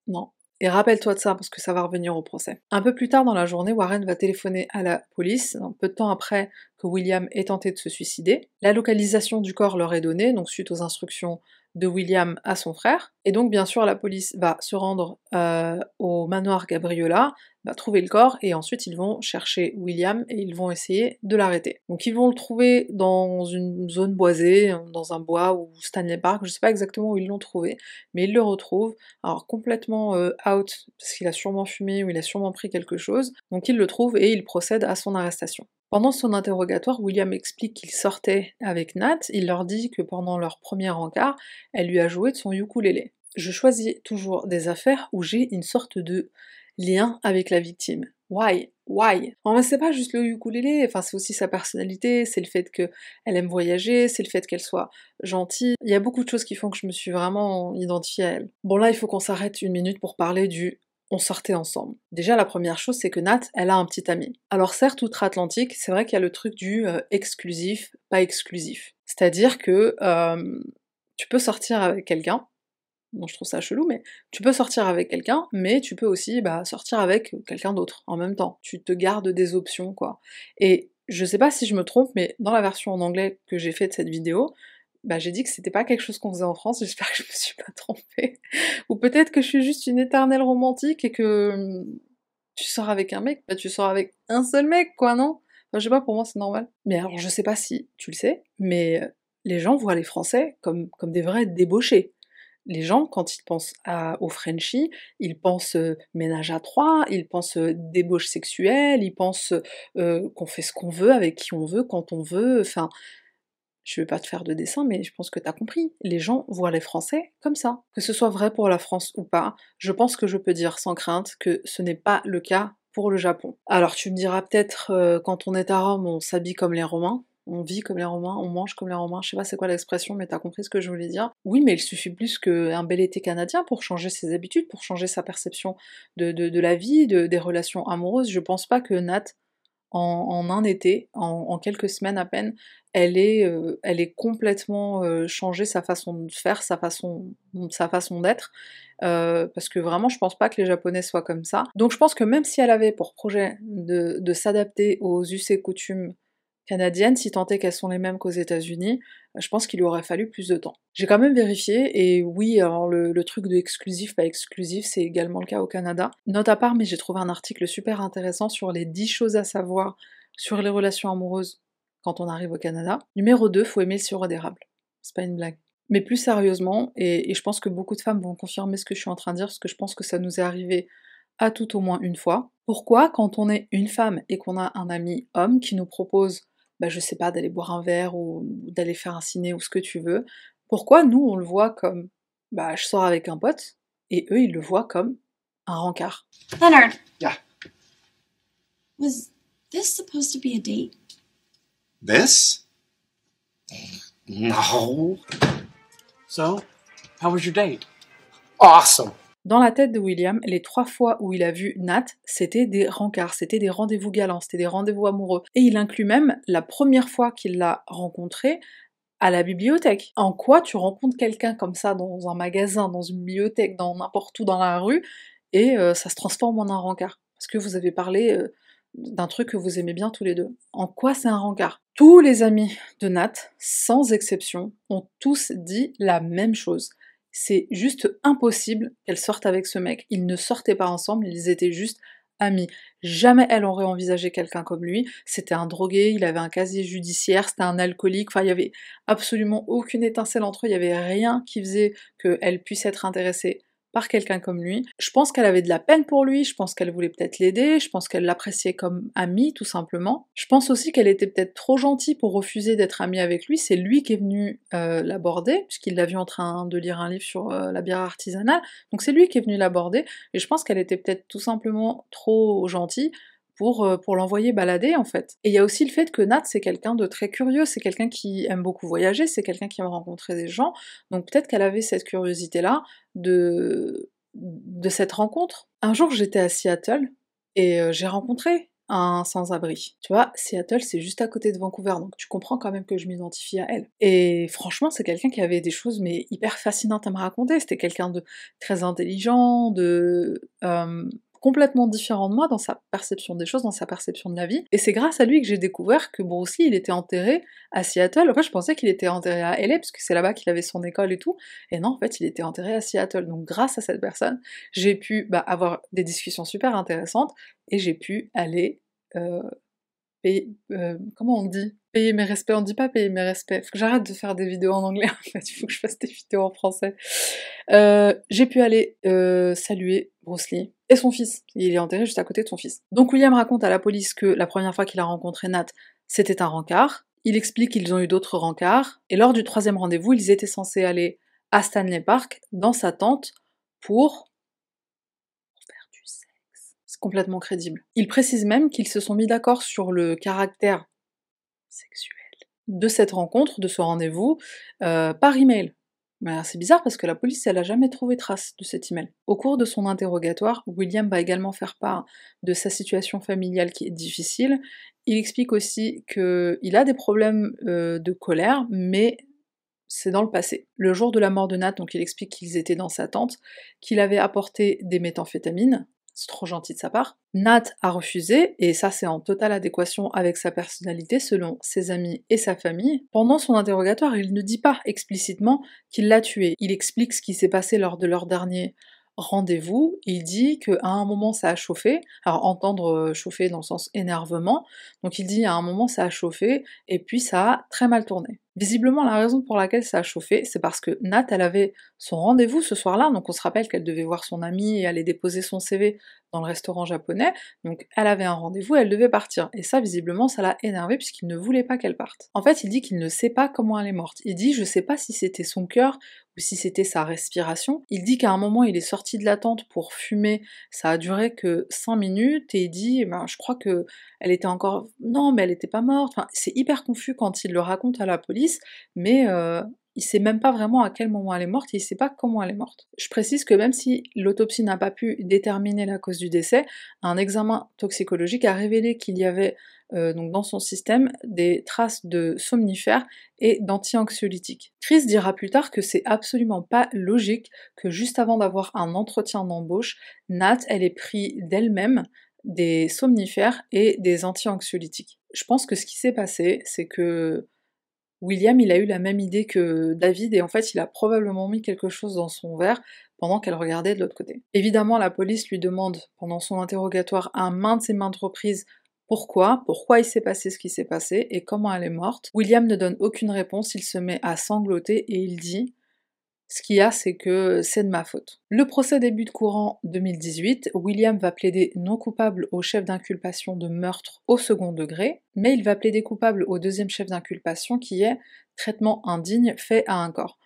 [0.08, 0.30] Non.
[0.62, 2.62] Et rappelle-toi de ça parce que ça va revenir au procès.
[2.72, 5.94] Un peu plus tard dans la journée, Warren va téléphoner à la police, peu de
[5.94, 8.50] temps après que William ait tenté de se suicider.
[8.62, 11.42] La localisation du corps leur est donnée, donc suite aux instructions
[11.76, 13.14] de William à son frère.
[13.26, 17.34] Et donc bien sûr la police va se rendre euh, au manoir Gabriola,
[17.66, 21.36] va trouver le corps et ensuite ils vont chercher William et ils vont essayer de
[21.36, 21.82] l'arrêter.
[21.90, 26.42] Donc ils vont le trouver dans une zone boisée, dans un bois ou Stanley Park,
[26.46, 27.78] je sais pas exactement où ils l'ont trouvé,
[28.14, 32.18] mais ils le retrouvent, alors complètement euh, out parce qu'il a sûrement fumé ou il
[32.18, 35.68] a sûrement pris quelque chose, donc ils le trouvent et ils procèdent à son arrestation.
[35.90, 40.60] Pendant son interrogatoire, William explique qu'il sortait avec Nat, il leur dit que pendant leur
[40.60, 41.36] premier encart,
[41.74, 43.14] elle lui a joué de son ukulélé.
[43.36, 46.32] Je choisis toujours des affaires où j'ai une sorte de
[46.78, 48.06] lien avec la victime.
[48.30, 48.72] Why?
[48.88, 49.36] Why?
[49.44, 52.90] En c'est pas juste le ukulélé, enfin c'est aussi sa personnalité, c'est le fait qu'elle
[53.26, 54.90] aime voyager, c'est le fait qu'elle soit
[55.22, 55.76] gentille.
[55.82, 58.32] Il y a beaucoup de choses qui font que je me suis vraiment identifiée à
[58.32, 58.50] elle.
[58.64, 60.80] Bon là, il faut qu'on s'arrête une minute pour parler du
[61.12, 61.96] on sortait ensemble.
[62.12, 64.40] Déjà, la première chose, c'est que Nat, elle a un petit ami.
[64.50, 68.94] Alors certes, outre-Atlantique, c'est vrai qu'il y a le truc du euh, exclusif, pas exclusif.
[69.06, 70.60] C'est-à-dire que euh,
[71.18, 72.48] tu peux sortir avec quelqu'un,
[73.14, 76.42] bon, je trouve ça chelou, mais tu peux sortir avec quelqu'un, mais tu peux aussi
[76.42, 78.60] bah, sortir avec quelqu'un d'autre en même temps.
[78.62, 80.20] Tu te gardes des options, quoi.
[80.58, 83.58] Et je sais pas si je me trompe, mais dans la version en anglais que
[83.58, 84.54] j'ai fait de cette vidéo,
[85.06, 87.24] bah, j'ai dit que c'était pas quelque chose qu'on faisait en France, j'espère que je
[87.24, 88.40] me suis pas trompée.
[88.90, 91.84] Ou peut-être que je suis juste une éternelle romantique et que
[92.56, 95.42] tu sors avec un mec, bah tu sors avec un seul mec, quoi, non?
[95.74, 96.70] Je sais pas, pour moi c'est normal.
[96.86, 99.08] Mais alors, je sais pas si tu le sais, mais euh,
[99.44, 102.14] les gens voient les Français comme, comme des vrais débauchés
[102.68, 103.74] les gens, quand ils pensent
[104.20, 109.54] au Frenchie, ils pensent euh, ménage à trois, ils pensent euh, débauche sexuelle, ils pensent
[109.94, 112.90] qu'on fait ce qu'on veut, avec qui on veut, quand on veut, enfin...
[113.86, 115.94] Je vais pas te faire de dessin, mais je pense que t'as compris.
[116.02, 117.82] Les gens voient les Français comme ça.
[117.94, 120.80] Que ce soit vrai pour la France ou pas, je pense que je peux dire
[120.80, 123.58] sans crainte que ce n'est pas le cas pour le Japon.
[123.68, 127.24] Alors tu me diras peut-être, quand on est à Rome, on s'habille comme les Romains
[127.48, 129.68] on vit comme les Romains, on mange comme les Romains, je sais pas c'est quoi
[129.68, 131.32] l'expression, mais t'as compris ce que je voulais dire.
[131.44, 135.08] Oui, mais il suffit plus qu'un bel été canadien pour changer ses habitudes, pour changer
[135.08, 135.76] sa perception
[136.18, 138.30] de, de, la vie, de, des relations amoureuses.
[138.30, 139.26] Je pense pas que Nat,
[139.92, 142.56] en, un été, en, quelques semaines à peine,
[142.94, 147.34] elle est, euh, elle est complètement euh, changé sa façon de faire, sa façon,
[147.70, 148.52] sa façon d'être.
[149.04, 151.64] Euh, parce que vraiment, je pense pas que les Japonais soient comme ça.
[151.76, 155.62] Donc je pense que même si elle avait pour projet de s'adapter aux us et
[155.62, 156.14] coutumes
[156.66, 159.00] canadiennes, si tant est qu'elles sont les mêmes qu'aux États-Unis,
[159.36, 160.76] euh, je pense qu'il lui aurait fallu plus de temps.
[160.94, 165.40] J'ai quand même vérifié, et oui, alors le, truc de exclusif, pas exclusif, c'est également
[165.40, 166.12] le cas au Canada.
[166.28, 169.44] Note à part, mais j'ai trouvé un article super intéressant sur les 10 choses à
[169.44, 169.98] savoir
[170.38, 171.62] sur les relations amoureuses
[172.04, 173.00] quand on arrive au Canada.
[173.16, 174.60] Numéro 2, faut aimer le sirop d'érable.
[175.02, 175.58] C'est pas une blague.
[175.90, 178.96] Mais plus sérieusement, et, et je pense que beaucoup de femmes vont confirmer ce que
[178.96, 180.88] je suis en train de dire, parce que je pense que ça nous est arrivé
[181.38, 182.52] à tout au moins une fois.
[182.66, 186.42] Pourquoi, quand on est une femme et qu'on a un ami homme qui nous propose
[186.80, 189.70] bah, je sais pas, d'aller boire un verre ou d'aller faire un ciné ou ce
[189.70, 190.26] que tu veux.
[190.68, 192.10] Pourquoi nous on le voit comme
[192.52, 193.76] bah je sors avec un pote
[194.10, 195.18] et eux ils le voient comme
[195.68, 196.28] un rencard?
[196.60, 196.94] Leonard.
[197.22, 197.36] Yeah.
[198.98, 199.30] Was
[199.72, 200.96] this supposed to be a date?
[202.02, 202.66] This?
[204.28, 205.18] No.
[206.28, 206.62] So,
[207.20, 207.86] how was your date?
[208.60, 209.12] Awesome.
[209.46, 212.90] Dans la tête de William, les trois fois où il a vu Nat, c'était des
[212.90, 215.44] rencarts, c'était des rendez-vous galants, c'était des rendez-vous amoureux.
[215.54, 218.60] Et il inclut même la première fois qu'il l'a rencontré
[219.20, 220.14] à la bibliothèque.
[220.16, 224.40] En quoi tu rencontres quelqu'un comme ça dans un magasin, dans une bibliothèque, dans n'importe
[224.40, 225.06] où dans la rue,
[225.54, 227.20] et euh, ça se transforme en un rencard?
[227.38, 228.52] Parce que vous avez parlé euh,
[228.96, 230.58] d'un truc que vous aimez bien tous les deux.
[230.74, 231.84] En quoi c'est un rencard?
[231.94, 236.90] Tous les amis de Nat, sans exception, ont tous dit la même chose
[237.38, 240.06] c'est juste impossible qu'elle sorte avec ce mec.
[240.10, 242.00] Ils ne sortaient pas ensemble, ils étaient juste
[242.40, 242.68] amis.
[243.04, 245.06] Jamais elle aurait envisagé quelqu'un comme lui.
[245.26, 248.72] C'était un drogué, il avait un casier judiciaire, c'était un alcoolique, enfin il y avait
[249.06, 253.66] absolument aucune étincelle entre eux, il y avait rien qui faisait qu'elle puisse être intéressée
[254.02, 254.86] quelqu'un comme lui.
[255.00, 257.80] Je pense qu'elle avait de la peine pour lui, je pense qu'elle voulait peut-être l'aider,
[257.80, 260.28] je pense qu'elle l'appréciait comme ami tout simplement.
[260.34, 263.76] Je pense aussi qu'elle était peut-être trop gentille pour refuser d'être amie avec lui, c'est
[263.76, 267.24] lui qui est venu euh, l'aborder, puisqu'il l'a vu en train de lire un livre
[267.24, 270.64] sur euh, la bière artisanale, donc c'est lui qui est venu l'aborder, et je pense
[270.64, 273.12] qu'elle était peut-être tout simplement trop gentille
[273.58, 275.36] pour, euh, pour l'envoyer balader en fait.
[275.44, 277.80] Et il y a aussi le fait que Nat c'est quelqu'un de très curieux, c'est
[277.80, 280.74] quelqu'un qui aime beaucoup voyager, c'est quelqu'un qui aime rencontrer des gens,
[281.12, 282.84] donc peut-être qu'elle avait cette curiosité-là
[283.16, 285.70] de, de cette rencontre.
[285.82, 287.10] Un jour j'étais à Seattle
[287.56, 289.98] et euh, j'ai rencontré un sans-abri.
[290.02, 292.98] Tu vois, Seattle, c'est juste à côté de Vancouver, donc tu comprends quand même que
[292.98, 293.90] je m'identifie à elle.
[294.00, 297.60] Et franchement, c'est quelqu'un qui avait des choses mais hyper fascinantes à me raconter.
[297.60, 298.24] C'était quelqu'un de
[298.60, 301.04] très intelligent, de euh,
[301.40, 304.66] complètement différent de moi dans sa perception des choses, dans sa perception de la vie.
[304.72, 307.84] Et c'est grâce à lui que j'ai découvert que Bruce Lee, il était enterré à
[307.84, 308.30] Seattle.
[308.30, 310.62] En fait, je pensais qu'il était enterré à LA, parce que c'est là-bas qu'il avait
[310.62, 311.38] son école et tout.
[311.72, 313.26] Et non, en fait, il était enterré à Seattle.
[313.28, 314.40] Donc, grâce à cette personne,
[314.72, 317.32] j'ai pu bah, avoir des discussions super intéressantes
[317.70, 318.82] et j'ai pu aller
[319.16, 319.42] euh,
[320.26, 320.50] payer.
[320.72, 321.78] euh, comment on dit?
[321.92, 322.54] Payer mes respects.
[322.56, 323.64] On dit pas payer mes respects.
[323.64, 325.08] Faut que j'arrête de faire des vidéos en anglais.
[325.36, 326.96] Il faut que je fasse des vidéos en français.
[327.70, 331.44] Euh, j'ai pu aller euh, saluer Bruce Lee et son fils.
[331.54, 332.82] Il est enterré juste à côté de son fils.
[332.92, 335.68] Donc William raconte à la police que la première fois qu'il a rencontré Nat,
[336.08, 337.06] c'était un rencard.
[337.24, 339.02] Il explique qu'ils ont eu d'autres rencards.
[339.12, 341.20] Et lors du troisième rendez-vous, ils étaient censés aller
[341.52, 343.32] à Stanley Park, dans sa tente,
[343.80, 344.32] pour
[345.68, 346.76] faire du sexe.
[346.88, 347.86] C'est complètement crédible.
[347.94, 350.90] Il précise même qu'ils se sont mis d'accord sur le caractère
[351.70, 352.18] sexuel
[352.68, 354.40] de cette rencontre, de ce rendez-vous,
[354.82, 355.76] euh, par email.
[356.44, 359.14] C'est bizarre parce que la police, elle a jamais trouvé trace de cet email.
[359.28, 362.06] Au cours de son interrogatoire, William va également faire part
[362.42, 364.60] de sa situation familiale qui est difficile.
[365.06, 369.18] Il explique aussi qu'il a des problèmes euh, de colère, mais
[369.88, 370.68] c'est dans le passé.
[370.76, 373.38] Le jour de la mort de Nat, donc il explique qu'ils étaient dans sa tente,
[373.80, 377.18] qu'il avait apporté des méthamphétamines, c'est trop gentil de sa part.
[377.34, 382.24] Nat a refusé, et ça c'est en totale adéquation avec sa personnalité selon ses amis
[382.30, 383.06] et sa famille.
[383.12, 386.56] Pendant son interrogatoire, il ne dit pas explicitement qu'il l'a tué.
[386.60, 388.76] Il explique ce qui s'est passé lors de leur dernier
[389.18, 390.00] rendez-vous.
[390.06, 393.90] Il dit qu'à un moment ça a chauffé, alors entendre euh, chauffer dans le sens
[393.94, 394.66] énervement,
[395.04, 398.06] donc il dit à un moment ça a chauffé, et puis ça a très mal
[398.06, 398.40] tourné.
[398.56, 402.16] Visiblement, la raison pour laquelle ça a chauffé, c'est parce que Nat, elle avait son
[402.18, 405.42] rendez-vous ce soir-là, donc on se rappelle qu'elle devait voir son amie et aller déposer
[405.42, 406.00] son CV
[406.32, 409.50] dans le restaurant japonais, donc elle avait un rendez-vous, elle devait partir.
[409.54, 412.30] Et ça, visiblement, ça l'a énervé puisqu'il ne voulait pas qu'elle parte.
[412.34, 414.18] En fait, il dit qu'il ne sait pas comment elle est morte.
[414.26, 416.00] Il dit, je sais pas si c'était son cœur
[416.38, 417.84] ou si c'était sa respiration.
[417.90, 420.98] Il dit qu'à un moment, il est sorti de la tente pour fumer, ça a
[420.98, 423.86] duré que 5 minutes, et il dit, eh ben, je crois que
[424.20, 424.88] elle était encore...
[425.00, 426.14] Non, mais elle était pas morte.
[426.34, 428.60] C'est hyper confus quand il le raconte à la police,
[428.96, 429.62] mais euh,
[429.96, 432.10] il sait même pas vraiment à quel moment elle est morte et il sait pas
[432.10, 432.88] comment elle est morte.
[432.98, 436.66] Je précise que même si l'autopsie n'a pas pu déterminer la cause du décès,
[437.02, 439.56] un examen toxicologique a révélé qu'il y avait
[439.94, 443.06] euh, donc dans son système des traces de somnifères
[443.40, 444.74] et d'anti-anxiolytiques.
[444.82, 449.46] Chris dira plus tard que c'est absolument pas logique que juste avant d'avoir un entretien
[449.46, 449.98] d'embauche,
[450.30, 452.04] Nat elle ait pris d'elle-même
[452.44, 455.20] des somnifères et des anti-anxiolytiques.
[455.34, 457.48] Je pense que ce qui s'est passé, c'est que
[458.22, 461.48] William, il a eu la même idée que David et en fait, il a probablement
[461.48, 462.82] mis quelque chose dans son verre
[463.18, 464.44] pendant qu'elle regardait de l'autre côté.
[464.54, 468.66] Évidemment, la police lui demande pendant son interrogatoire à maintes et maintes reprises
[469.08, 472.30] pourquoi, pourquoi il s'est passé ce qui s'est passé et comment elle est morte.
[472.34, 475.74] William ne donne aucune réponse, il se met à sangloter et il dit
[476.48, 478.40] ce qu'il y a, c'est que c'est de ma faute.
[478.50, 480.70] Le procès débute courant 2018.
[480.76, 485.64] William va plaider non coupable au chef d'inculpation de meurtre au second degré, mais il
[485.64, 488.20] va plaider coupable au deuxième chef d'inculpation qui est
[488.58, 490.38] traitement indigne fait à un corps.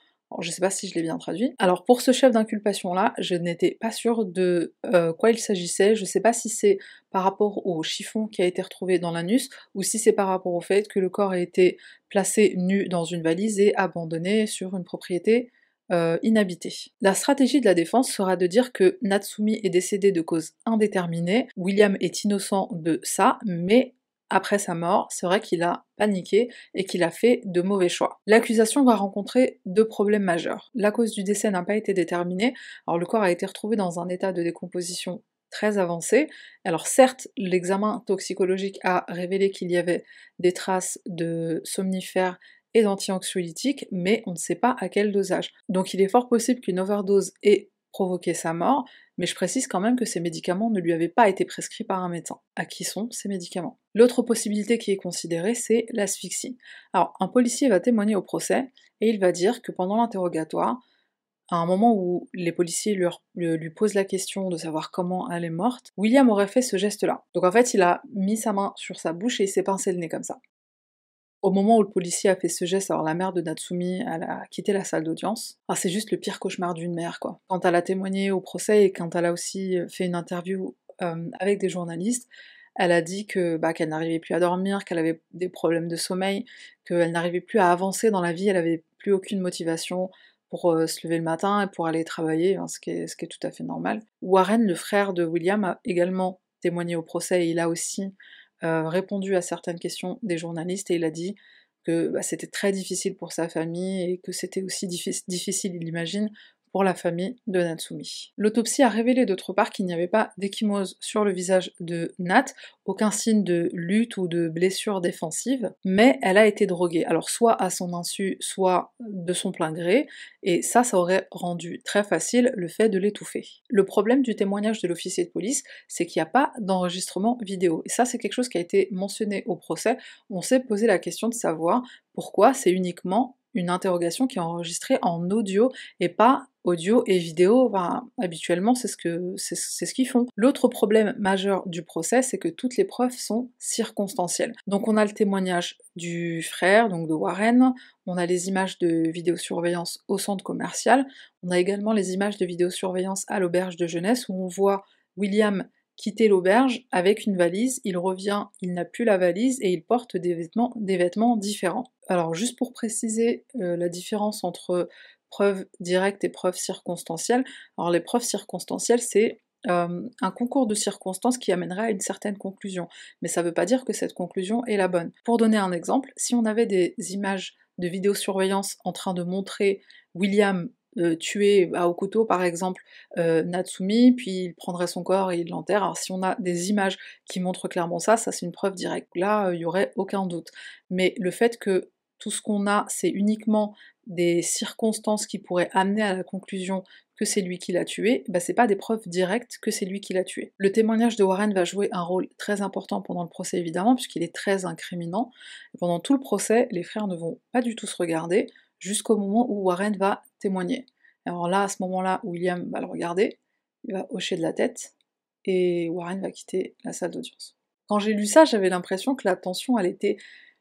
[0.42, 1.54] Je sais pas si je l'ai bien traduit.
[1.58, 5.96] Alors pour ce chef d'inculpation là, je n'étais pas sûre de euh, quoi il s'agissait.
[5.96, 6.78] Je sais pas si c'est
[7.12, 10.54] par rapport au chiffon qui a été retrouvé dans l'anus ou si c'est par rapport
[10.54, 11.78] au fait que le corps a été
[12.10, 15.52] placé nu dans une valise et abandonné sur une propriété
[15.92, 16.72] euh, inhabité.
[17.02, 21.48] La stratégie de la défense sera de dire que Natsumi est décédé de cause indéterminée,
[21.58, 23.96] William est innocent de ça, mais
[24.30, 28.20] après sa mort, vrai qu'il a paniqué et qu'il a fait de mauvais choix.
[28.28, 30.72] L'accusation va rencontrer deux problèmes majeurs.
[30.74, 32.54] La cause du décès n'a pas été déterminée,
[32.88, 36.28] alors le corps a été retrouvé dans un état de décomposition très avancé.
[36.64, 40.04] Alors certes, l'examen toxicologique a révélé qu'il y avait
[40.38, 42.40] des traces de somnifères
[42.76, 45.52] et d'anti-anxiolytiques, mais on ne sait pas à quel dosage.
[45.70, 48.86] Donc il est fort possible qu'une overdose ait provoqué sa mort,
[49.18, 52.04] mais je précise quand même que ces médicaments ne lui avaient pas été prescrits par
[52.04, 52.40] un médecin.
[52.56, 53.80] À qui sont ces médicaments?
[53.94, 56.58] L'autre possibilité qui est considérée, c'est l'asphyxie.
[56.94, 58.72] Alors, un policier va témoigner au procès,
[59.02, 60.78] et il va dire que pendant l'interrogatoire,
[61.52, 62.96] à un moment où les policiers
[63.36, 67.26] lui, posent la question de savoir comment elle est morte, William aurait fait ce geste-là.
[67.34, 69.92] Donc en fait, il a mis sa main sur sa bouche et il s'est pincé
[69.92, 70.40] le nez comme ça.
[71.42, 74.46] Au moment où le policier a fait ce geste, alors la mère de Natsumi, a
[74.52, 75.58] quitté la salle d'audience.
[75.68, 77.40] Ah, c'est juste le pire cauchemar d'une mère, quoi.
[77.48, 81.30] Quand elle a témoigné au procès et quand elle a aussi fait une interview euh,
[81.40, 82.28] avec des journalistes,
[82.76, 85.96] elle a dit que bah, qu'elle n'arrivait plus à dormir, qu'elle avait des problèmes de
[85.96, 86.46] sommeil,
[86.86, 90.10] qu'elle n'arrivait plus à avancer dans la vie, elle avait plus aucune motivation
[90.50, 93.16] pour euh, se lever le matin et pour aller travailler, hein, ce, qui est, ce
[93.16, 94.02] qui est tout à fait normal.
[94.22, 98.14] Warren, le frère de William, a également témoigné au procès et il a aussi
[98.62, 101.36] répondu à certaines questions des journalistes et il a dit
[101.86, 106.30] que bah, c'était très difficile pour sa famille et que c'était aussi difficile, il imagine,
[106.72, 108.34] pour la famille de Natsumi.
[108.38, 112.46] L'autopsie a révélé d'autre part qu'il n'y avait pas d'échymose sur le visage de Nat,
[112.86, 117.62] aucun signe de lutte ou de blessure défensive, mais elle a été droguée, alors soit
[117.62, 120.08] à son insu, soit de son plein gré,
[120.44, 123.46] et ça, ça aurait rendu très facile le fait de l'étouffer.
[123.70, 127.82] Le problème du témoignage de l'officier de police, c'est qu'il n'y a pas d'enregistrement vidéo,
[127.86, 129.98] et ça c'est quelque chose qui a été mentionné au procès,
[130.30, 135.00] on s'est posé la question de savoir pourquoi c'est uniquement une interrogation qui est enregistrée
[135.02, 137.72] en audio et pas audio et vidéo,
[138.22, 138.96] habituellement c'est ce
[139.38, 140.26] ce qu'ils font.
[140.36, 144.54] L'autre problème majeur du procès, c'est que toutes les preuves sont circonstancielles.
[144.68, 147.74] Donc on a le témoignage du frère, donc de Warren,
[148.06, 151.06] on a les images de vidéosurveillance au centre commercial,
[151.44, 154.84] on a également les images de vidéosurveillance à l'auberge de jeunesse où on voit
[155.18, 155.68] William
[156.00, 160.16] quitter l'auberge avec une valise, il revient, il n'a plus la valise et il porte
[160.16, 161.84] des vêtements, des vêtements différents.
[162.08, 164.88] Alors juste pour préciser euh, la différence entre
[165.30, 167.44] preuves directes et preuves circonstancielles,
[167.78, 172.38] alors les preuves circonstancielles c'est euh, un concours de circonstances qui amènerait à une certaine
[172.38, 172.88] conclusion,
[173.22, 175.12] mais ça ne veut pas dire que cette conclusion est la bonne.
[175.26, 179.82] Pour donner un exemple, si on avait des images de vidéosurveillance en train de montrer
[180.14, 182.82] William euh, tuer bah, au par exemple
[183.18, 185.84] euh, Natsumi, puis il prendrait son corps et il l'enterre.
[185.84, 189.08] Alors si on a des images qui montrent clairement ça, ça c'est une preuve directe.
[189.16, 190.50] Là, euh, il y aurait aucun doute.
[190.90, 193.76] Mais le fait que tout ce qu'on a, c'est uniquement
[194.10, 196.84] des circonstances qui pourraient amener à la conclusion
[197.16, 200.02] que c'est lui qui l'a tué, bah c'est pas des preuves directes que c'est lui
[200.02, 200.54] qui l'a tué.
[200.58, 204.24] Le témoignage de Warren va jouer un rôle très important pendant le procès évidemment, puisqu'il
[204.24, 205.32] est très incriminant.
[205.80, 208.48] pendant tout le procès, les frères ne vont pas du tout se regarder,
[208.80, 210.86] jusqu'au moment où Warren va témoigner.
[211.26, 213.38] Alors là, à ce moment-là, William va le regarder,
[213.84, 214.96] il va hocher de la tête,
[215.46, 217.58] et Warren va quitter la salle d'audience.
[217.88, 220.18] Quand j'ai lu ça, j'avais l'impression que la tension, elle était...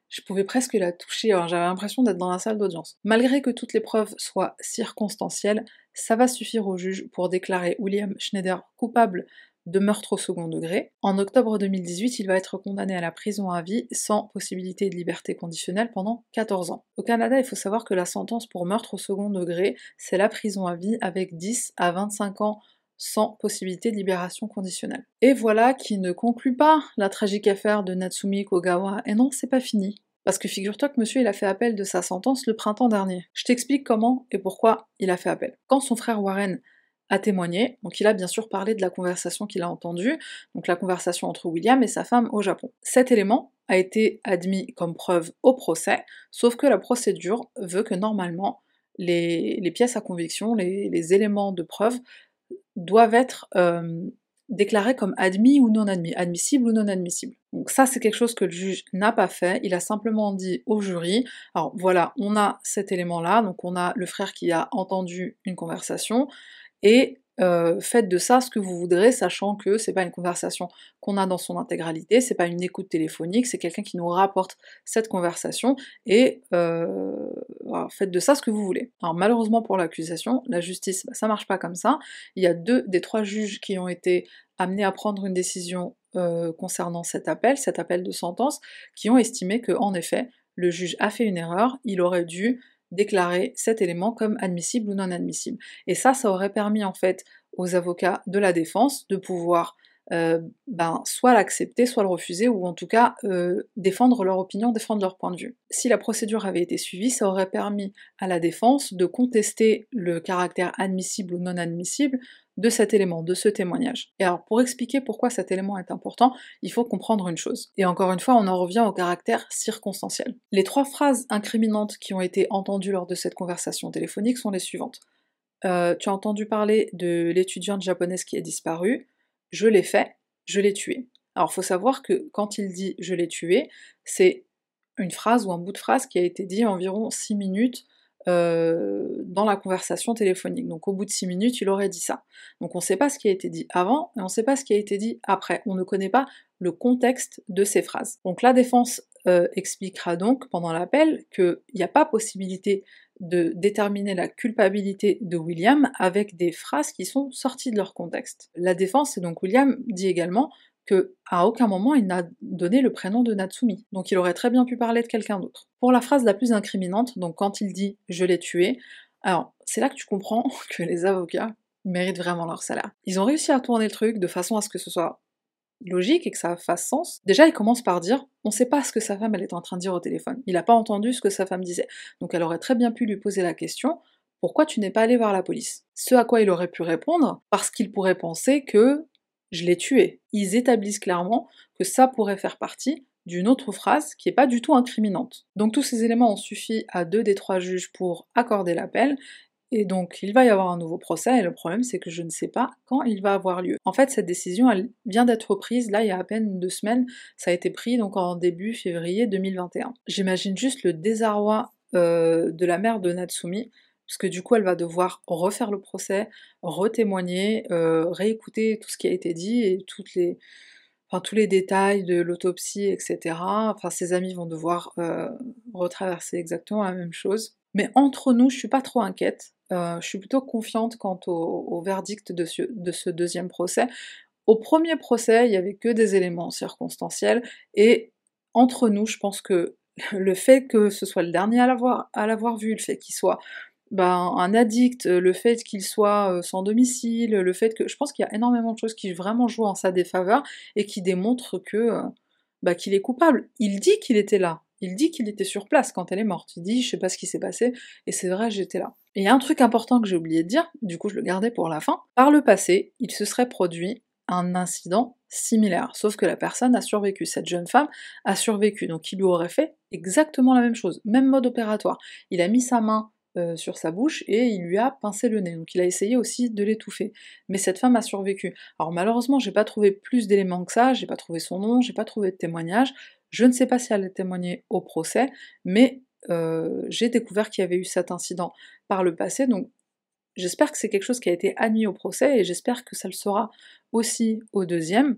[0.08, 2.96] Je pouvais presque la toucher, j'avais l'impression d'être dans la salle d'audience.
[3.04, 8.14] Malgré que toutes les preuves soient circonstancielles, ça va suffire au juge pour déclarer William
[8.18, 9.26] Schneider coupable
[9.68, 10.92] de meurtre au second degré.
[11.02, 14.96] En octobre 2018, il va être condamné à la prison à vie sans possibilité de
[14.96, 16.84] liberté conditionnelle pendant 14 ans.
[16.96, 20.30] Au Canada, il faut savoir que la sentence pour meurtre au second degré, c'est la
[20.30, 22.60] prison à vie avec 10 à 25 ans
[22.98, 25.06] sans possibilité de libération conditionnelle.
[25.22, 29.02] Et voilà qui ne conclut pas la tragique affaire de Natsumi Kogawa.
[29.06, 30.02] Et non, c'est pas fini.
[30.24, 33.26] Parce que figure-toi que monsieur il a fait appel de sa sentence le printemps dernier.
[33.32, 35.56] Je t'explique comment et pourquoi il a fait appel.
[35.68, 36.60] Quand son frère Warren
[37.10, 37.78] a témoigné.
[37.82, 40.18] Donc il a bien sûr parlé de la conversation qu'il a entendue,
[40.54, 42.72] donc la conversation entre William et sa femme au Japon.
[42.82, 47.94] Cet élément a été admis comme preuve au procès, sauf que la procédure veut que
[47.94, 48.62] normalement
[48.98, 51.98] les, pièces à conviction, les, éléments de preuve
[52.76, 54.08] doivent être euh,
[54.48, 57.36] déclarés comme admis ou non admis, admissibles ou non admissibles.
[57.52, 60.62] Donc ça c'est quelque chose que le juge n'a pas fait, il a simplement dit
[60.66, 64.68] au jury, alors voilà, on a cet élément-là, donc on a le frère qui a
[64.72, 66.28] entendu une conversation,
[66.82, 70.68] et euh, faites de ça ce que vous voudrez, sachant que c'est pas une conversation
[71.00, 74.56] qu'on a dans son intégralité, c'est pas une écoute téléphonique, c'est quelqu'un qui nous rapporte
[74.84, 77.12] cette conversation, et euh,
[77.90, 78.90] faites de ça ce que vous voulez.
[79.02, 81.98] Alors malheureusement pour l'accusation, la justice, bah, ça marche pas comme ça.
[82.34, 85.94] Il y a deux des trois juges qui ont été amenés à prendre une décision
[86.16, 88.60] euh, concernant cet appel, cet appel de sentence,
[88.96, 92.60] qui ont estimé que en effet, le juge a fait une erreur, il aurait dû
[92.90, 95.58] déclarer cet élément comme admissible ou non admissible.
[95.86, 97.24] Et ça, ça aurait permis en fait
[97.56, 99.76] aux avocats de la défense de pouvoir
[100.10, 104.72] euh, ben, soit l'accepter, soit le refuser, ou en tout cas euh, défendre leur opinion,
[104.72, 105.56] défendre leur point de vue.
[105.70, 110.20] Si la procédure avait été suivie, ça aurait permis à la défense de contester le
[110.20, 112.18] caractère admissible ou non admissible
[112.58, 114.12] de cet élément, de ce témoignage.
[114.18, 117.72] Et alors pour expliquer pourquoi cet élément est important, il faut comprendre une chose.
[117.76, 120.36] Et encore une fois, on en revient au caractère circonstanciel.
[120.50, 124.58] Les trois phrases incriminantes qui ont été entendues lors de cette conversation téléphonique sont les
[124.58, 124.98] suivantes.
[125.64, 129.08] Euh, tu as entendu parler de l'étudiante japonaise qui est disparue,
[129.50, 131.08] je l'ai fait, je l'ai tué.
[131.36, 133.70] Alors il faut savoir que quand il dit je l'ai tué,
[134.04, 134.44] c'est
[134.96, 137.86] une phrase ou un bout de phrase qui a été dit environ 6 minutes
[138.28, 140.68] euh, dans la conversation téléphonique.
[140.68, 142.24] Donc au bout de 6 minutes, il aurait dit ça.
[142.60, 144.42] Donc on ne sait pas ce qui a été dit avant et on ne sait
[144.42, 145.62] pas ce qui a été dit après.
[145.64, 146.26] On ne connaît pas
[146.58, 148.18] le contexte de ces phrases.
[148.24, 152.84] Donc la défense euh, expliquera donc pendant l'appel qu'il n'y a pas possibilité
[153.20, 158.50] de déterminer la culpabilité de William avec des phrases qui sont sorties de leur contexte.
[158.54, 160.50] La défense, et donc William, dit également
[160.88, 163.86] que à aucun moment il n'a donné le prénom de Natsumi.
[163.92, 165.68] Donc il aurait très bien pu parler de quelqu'un d'autre.
[165.80, 168.78] Pour la phrase la plus incriminante, donc quand il dit je l'ai tué,
[169.20, 172.90] alors c'est là que tu comprends que les avocats méritent vraiment leur salaire.
[173.04, 175.20] Ils ont réussi à tourner le truc de façon à ce que ce soit
[175.84, 177.20] logique et que ça fasse sens.
[177.24, 179.60] Déjà, il commence par dire on sait pas ce que sa femme elle est en
[179.60, 180.42] train de dire au téléphone.
[180.46, 181.86] Il n'a pas entendu ce que sa femme disait.
[182.20, 183.98] Donc elle aurait très bien pu lui poser la question
[184.40, 185.84] pourquoi tu n'es pas allé voir la police?
[185.94, 189.06] Ce à quoi il aurait pu répondre, parce qu'il pourrait penser que
[189.50, 190.20] je l'ai tué.
[190.32, 194.60] Ils établissent clairement que ça pourrait faire partie d'une autre phrase qui n'est pas du
[194.62, 195.46] tout incriminante.
[195.54, 199.16] Donc tous ces éléments ont suffi à deux des trois juges pour accorder l'appel,
[199.70, 202.22] et donc il va y avoir un nouveau procès, et le problème c'est que je
[202.22, 203.76] ne sais pas quand il va avoir lieu.
[203.84, 204.68] En fait, cette décision,
[205.04, 207.06] vient d'être prise, là il y a à peine deux semaines,
[207.36, 209.92] ça a été pris donc en début février 2021.
[210.06, 213.70] J'imagine juste le désarroi euh, de la mère de Natsumi,
[214.08, 216.28] parce que du coup elle va devoir refaire le procès,
[216.62, 219.84] retémoigner, euh, réécouter tout ce qui a été dit et
[220.16, 220.38] les,
[221.10, 223.36] enfin, tous les détails de l'autopsie, etc.
[223.40, 225.28] Enfin, ses amis vont devoir euh,
[225.74, 227.56] retraverser exactement la même chose.
[227.74, 229.52] Mais entre nous, je suis pas trop inquiète.
[229.72, 233.86] Euh, je suis plutôt confiante quant au, verdict de ce, de ce, deuxième procès.
[234.46, 237.42] Au premier procès, il y avait que des éléments circonstanciels
[237.74, 238.12] et
[238.54, 239.76] entre nous, je pense que
[240.12, 243.38] le fait que ce soit le dernier à l'avoir vu, le fait qu'il soit
[243.90, 247.88] ben, un addict, le fait qu'il soit euh, sans domicile, le fait que.
[247.88, 250.42] Je pense qu'il y a énormément de choses qui vraiment jouent en sa défaveur
[250.76, 252.02] et qui démontrent que euh,
[252.62, 253.48] bah, qu'il est coupable.
[253.58, 254.62] Il dit qu'il était là.
[254.80, 256.52] Il dit qu'il était sur place quand elle est morte.
[256.56, 257.72] Il dit je sais pas ce qui s'est passé,
[258.06, 258.94] et c'est vrai, j'étais là.
[259.14, 261.16] Et il y a un truc important que j'ai oublié de dire, du coup je
[261.16, 262.00] le gardais pour la fin.
[262.14, 266.80] Par le passé, il se serait produit un incident similaire, sauf que la personne a
[266.80, 267.88] survécu, cette jeune femme
[268.24, 271.98] a survécu, donc il lui aurait fait exactement la même chose, même mode opératoire.
[272.30, 275.40] Il a mis sa main euh, sur sa bouche et il lui a pincé le
[275.40, 275.54] nez.
[275.54, 277.12] Donc il a essayé aussi de l'étouffer.
[277.48, 278.54] Mais cette femme a survécu.
[278.78, 281.92] Alors malheureusement, j'ai pas trouvé plus d'éléments que ça, j'ai pas trouvé son nom, j'ai
[281.92, 282.92] pas trouvé de témoignage.
[283.30, 285.30] Je ne sais pas si elle a témoigné au procès,
[285.64, 288.52] mais euh, j'ai découvert qu'il y avait eu cet incident
[288.88, 289.70] par le passé, donc
[290.36, 293.08] j'espère que c'est quelque chose qui a été admis au procès et j'espère que ça
[293.08, 293.50] le sera
[293.92, 295.16] aussi au deuxième.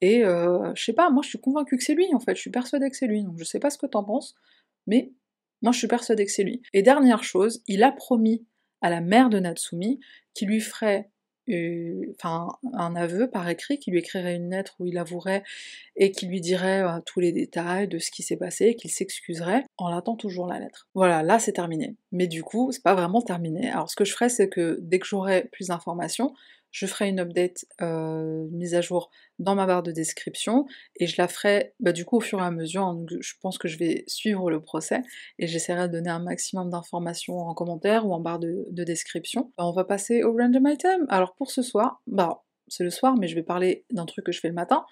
[0.00, 2.40] Et euh, je sais pas, moi je suis convaincue que c'est lui en fait, je
[2.40, 4.34] suis persuadée que c'est lui, donc je sais pas ce que t'en penses,
[4.86, 5.12] mais
[5.66, 6.62] moi, je suis persuadée que c'est lui.
[6.74, 8.46] Et dernière chose, il a promis
[8.82, 9.98] à la mère de Natsumi
[10.32, 11.10] qu'il lui ferait
[11.48, 15.42] euh, un aveu par écrit, qu'il lui écrirait une lettre où il avouerait
[15.96, 19.64] et qui lui dirait euh, tous les détails de ce qui s'est passé, qu'il s'excuserait.
[19.76, 20.88] On attend toujours la lettre.
[20.94, 21.96] Voilà, là c'est terminé.
[22.12, 23.68] Mais du coup, c'est pas vraiment terminé.
[23.68, 26.32] Alors ce que je ferai, c'est que dès que j'aurai plus d'informations,
[26.70, 31.14] je ferai une update, euh, mise à jour dans ma barre de description et je
[31.18, 32.82] la ferai bah, du coup au fur et à mesure.
[32.82, 35.02] Hein, je pense que je vais suivre le procès
[35.38, 39.52] et j'essaierai de donner un maximum d'informations en commentaire ou en barre de, description.
[39.58, 41.06] on va passer au random item.
[41.08, 44.32] Alors pour ce soir, bah c'est le soir, mais je vais parler d'un truc que
[44.32, 44.84] je fais le matin,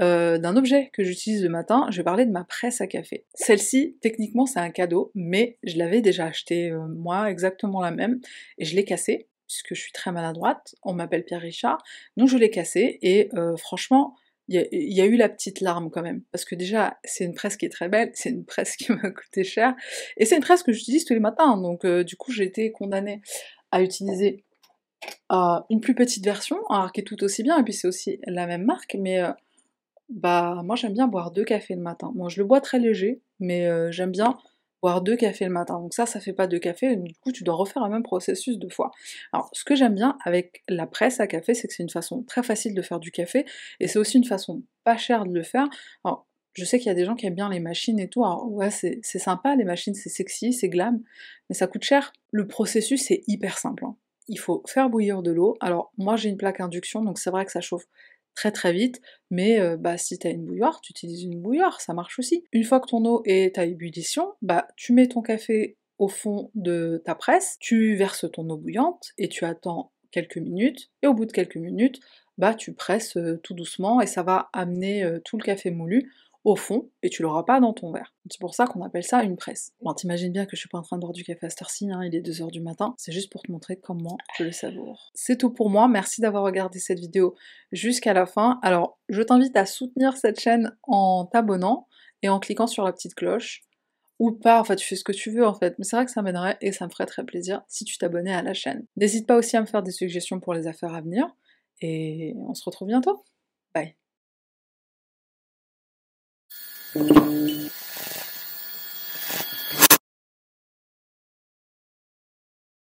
[0.00, 3.24] euh, d'un objet que j'utilise le matin, je vais parler de ma presse à café.
[3.34, 8.20] Celle-ci, techniquement, c'est un cadeau, mais je l'avais déjà acheté euh, moi, exactement la même,
[8.58, 11.82] et je l'ai cassée puisque je suis très maladroite, on m'appelle Pierre Richard,
[12.16, 14.14] donc je l'ai cassé, et euh, franchement,
[14.48, 17.56] il y, a eu la petite larme quand même, parce que déjà, c'est une presse
[17.56, 19.74] qui est très belle, c'est une presse qui m'a coûté cher,
[20.16, 22.70] et c'est une presse que j'utilise tous les matins, donc euh, du coup j'ai été
[22.72, 23.22] condamnée
[23.70, 24.44] à utiliser
[25.32, 28.20] euh, une plus petite version, alors qui est tout aussi bien, et puis c'est aussi
[28.26, 29.22] la même marque, mais
[30.10, 32.12] bah moi j'aime bien boire deux cafés le matin.
[32.14, 34.36] Moi je le bois très léger, mais j'aime bien
[34.84, 35.80] boire deux cafés le matin.
[35.80, 38.58] Donc ça, ça fait pas deux cafés, du coup tu dois refaire le même processus
[38.58, 38.90] deux fois.
[39.32, 42.22] Alors ce que j'aime bien avec la presse à café, c'est que c'est une façon
[42.24, 43.46] très facile de faire du café,
[43.80, 45.66] et c'est aussi une façon pas chère de le faire.
[46.04, 48.26] Alors je sais qu'il y a des gens qui aiment bien les machines et tout,
[48.26, 51.00] alors ouais c'est sympa, les machines c'est sexy, c'est glam,
[51.48, 52.12] mais ça coûte cher.
[52.30, 53.86] Le processus c'est hyper simple.
[53.86, 53.96] Hein.
[54.28, 55.56] Il faut faire bouillir de l'eau.
[55.60, 57.86] Alors moi j'ai une plaque induction, donc c'est vrai que ça chauffe
[58.34, 61.80] très très vite, mais euh, bah, si tu as une bouilloire, tu utilises une bouilloire,
[61.80, 62.44] ça marche aussi.
[62.52, 66.50] Une fois que ton eau est à ébullition, bah, tu mets ton café au fond
[66.54, 71.14] de ta presse, tu verses ton eau bouillante et tu attends quelques minutes, et au
[71.14, 72.00] bout de quelques minutes,
[72.38, 76.12] bah, tu presses euh, tout doucement et ça va amener euh, tout le café moulu
[76.44, 78.14] au fond et tu l'auras pas dans ton verre.
[78.30, 79.72] C'est pour ça qu'on appelle ça une presse.
[79.80, 81.62] Bon, t'imagines bien que je suis pas en train de boire du café à cette
[81.62, 85.10] heure-ci, il est 2h du matin, c'est juste pour te montrer comment je le savoure.
[85.14, 87.34] C'est tout pour moi, merci d'avoir regardé cette vidéo
[87.72, 88.58] jusqu'à la fin.
[88.62, 91.88] Alors, je t'invite à soutenir cette chaîne en t'abonnant
[92.22, 93.62] et en cliquant sur la petite cloche.
[94.20, 96.10] Ou pas, enfin tu fais ce que tu veux en fait, mais c'est vrai que
[96.12, 98.86] ça m'aiderait et ça me ferait très plaisir si tu t'abonnais à la chaîne.
[98.96, 101.26] N'hésite pas aussi à me faire des suggestions pour les affaires à venir,
[101.80, 103.24] et on se retrouve bientôt.
[103.74, 104.03] Bye
[106.94, 107.43] Thank you.